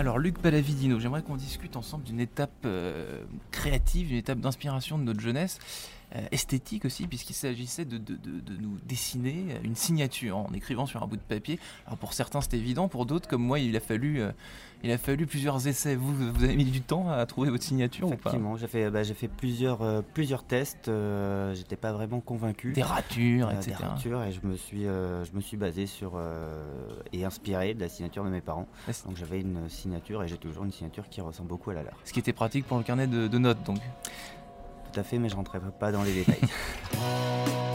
Alors 0.00 0.18
Luc 0.18 0.38
Palavidino, 0.38 0.98
j'aimerais 0.98 1.20
qu'on 1.20 1.36
discute 1.36 1.76
ensemble 1.76 2.04
d'une 2.04 2.20
étape 2.20 2.64
euh, 2.64 3.22
créative, 3.50 4.08
d'une 4.08 4.16
étape 4.16 4.40
d'inspiration 4.40 4.96
de 4.96 5.02
notre 5.02 5.20
jeunesse, 5.20 5.58
esthétique 6.32 6.84
aussi, 6.84 7.06
puisqu'il 7.06 7.34
s'agissait 7.34 7.84
de, 7.84 7.98
de- 7.98 8.16
de- 8.16 8.40
de 8.40 8.56
nous 8.60 8.78
dessiner 8.86 9.44
une 9.62 9.76
signature 9.76 10.36
en 10.36 10.52
écrivant 10.54 10.86
sur 10.86 11.02
un 11.02 11.06
bout 11.06 11.16
de 11.16 11.22
papier. 11.22 11.58
Alors 11.86 11.98
pour 11.98 12.12
certains 12.14 12.40
c'est 12.40 12.54
évident, 12.54 12.88
pour 12.88 13.06
d'autres 13.06 13.28
comme 13.28 13.42
moi 13.42 13.58
il 13.58 13.76
a 13.76 13.80
fallu, 13.80 14.20
euh, 14.20 14.32
il 14.82 14.90
a 14.90 14.98
fallu 14.98 15.26
plusieurs 15.26 15.66
essais. 15.68 15.94
Vous, 15.94 16.12
vous 16.32 16.44
avez 16.44 16.56
mis 16.56 16.64
du 16.64 16.80
temps 16.80 17.10
à 17.10 17.24
trouver 17.26 17.50
votre 17.50 17.62
signature 17.64 18.06
ou 18.08 18.10
pas? 18.10 18.16
Effectivement, 18.30 18.56
j'ai 18.56 18.66
fait, 18.66 18.90
bah, 18.90 19.02
j'ai 19.02 19.14
fait 19.14 19.28
plusieurs, 19.28 19.82
euh, 19.82 20.00
plusieurs 20.14 20.42
tests. 20.42 20.88
euh, 20.88 21.54
J'étais 21.54 21.76
pas 21.76 21.92
vraiment 21.92 22.20
convaincu. 22.20 22.72
Des 22.72 22.82
ratures, 22.82 23.48
euh, 23.48 23.52
etc. 23.52 23.76
des 23.78 23.84
ratures, 23.86 24.22
et 24.24 24.32
je 24.32 24.40
me 24.46 24.56
suis, 24.56 24.86
euh, 24.86 25.24
je 25.24 25.32
me 25.32 25.40
suis 25.40 25.56
basé 25.56 25.86
sur 25.86 26.12
euh, 26.16 26.64
et 27.12 27.24
inspiré 27.24 27.74
de 27.74 27.80
la 27.80 27.88
signature 27.88 28.24
de 28.24 28.30
mes 28.30 28.40
parents. 28.40 28.66
C'est- 28.90 29.06
Donc 29.06 29.16
j'avais 29.16 29.40
une 29.40 29.68
signature 29.68 30.22
et 30.24 30.28
j'ai 30.28 30.38
toujours 30.38 30.64
une 30.64 30.72
signature 30.72 31.08
qui 31.08 31.20
ressemble 31.20 31.48
beaucoup 31.50 31.70
à 31.70 31.74
la 31.74 31.82
leur. 31.82 31.94
Ce 32.04 32.12
qui 32.12 32.18
était 32.18 32.32
pratique 32.32 32.66
pour 32.66 32.78
le 32.78 32.82
carnet 32.84 33.06
de, 33.06 33.28
de 33.28 33.38
notes 33.38 33.62
donc. 33.64 33.78
Tout 34.92 35.00
à 35.00 35.02
fait, 35.02 35.18
mais 35.18 35.28
je 35.28 35.36
rentrerai 35.36 35.60
pas 35.78 35.92
dans 35.92 36.02
les 36.02 36.12
détails. 36.12 36.40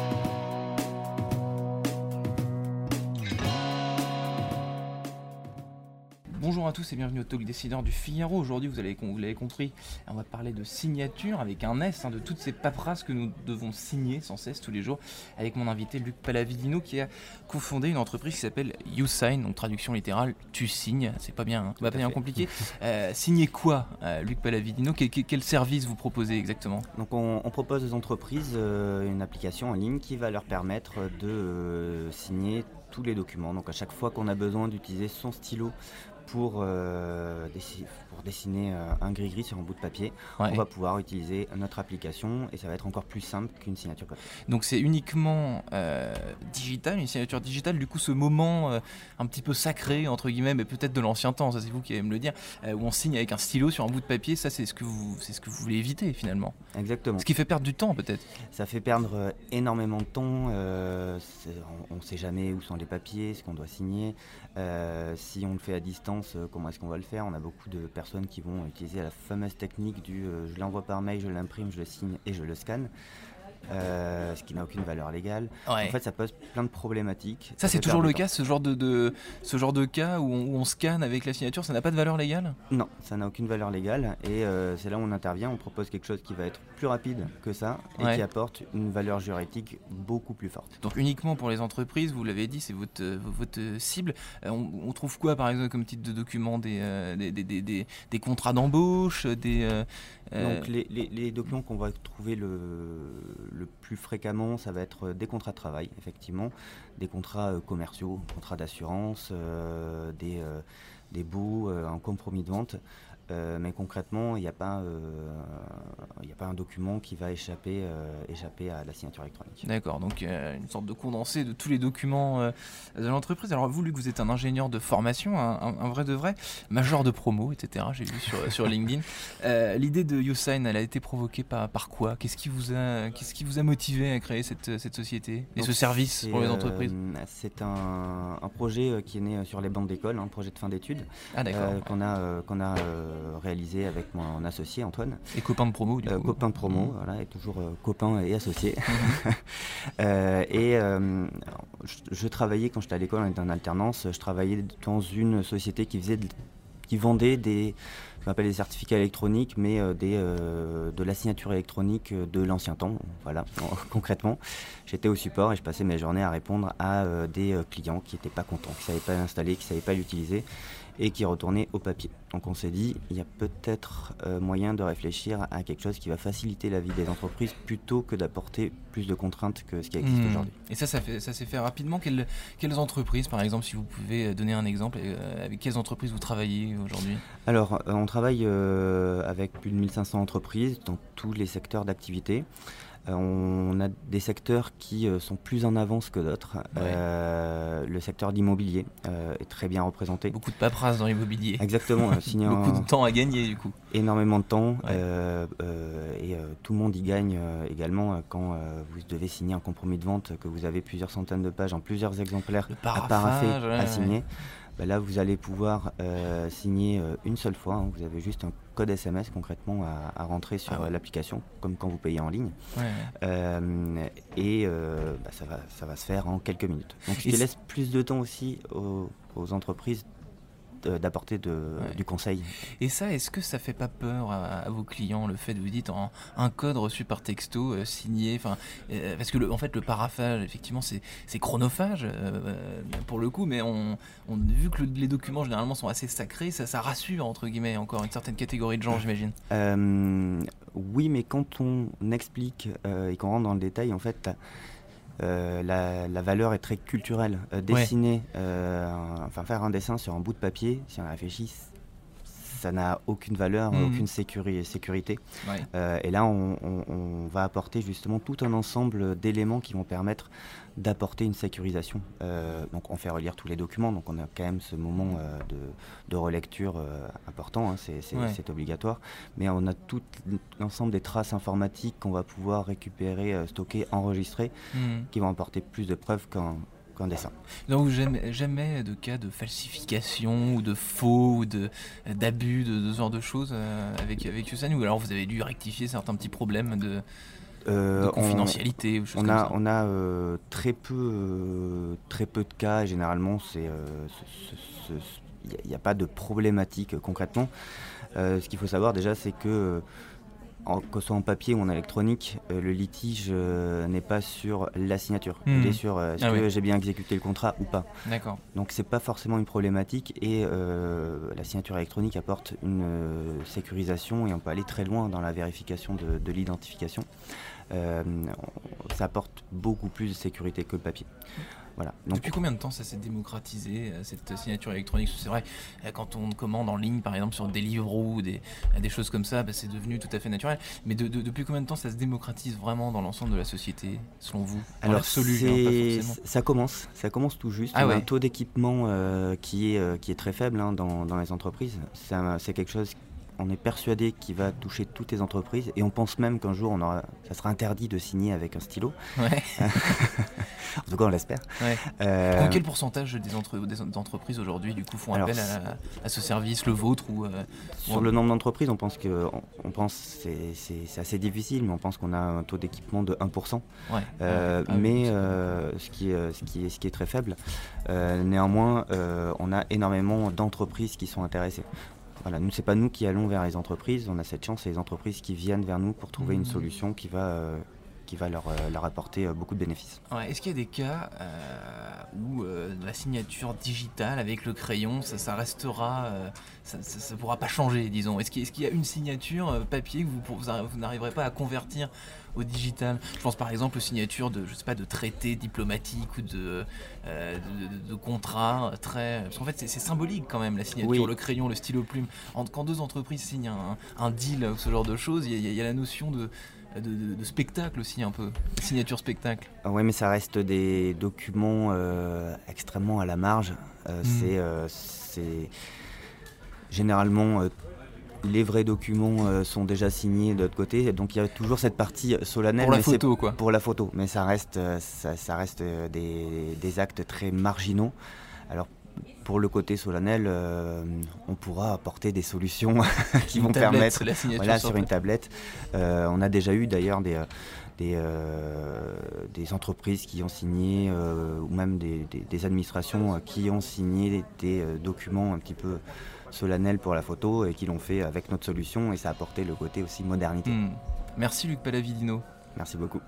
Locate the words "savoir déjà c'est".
308.68-309.33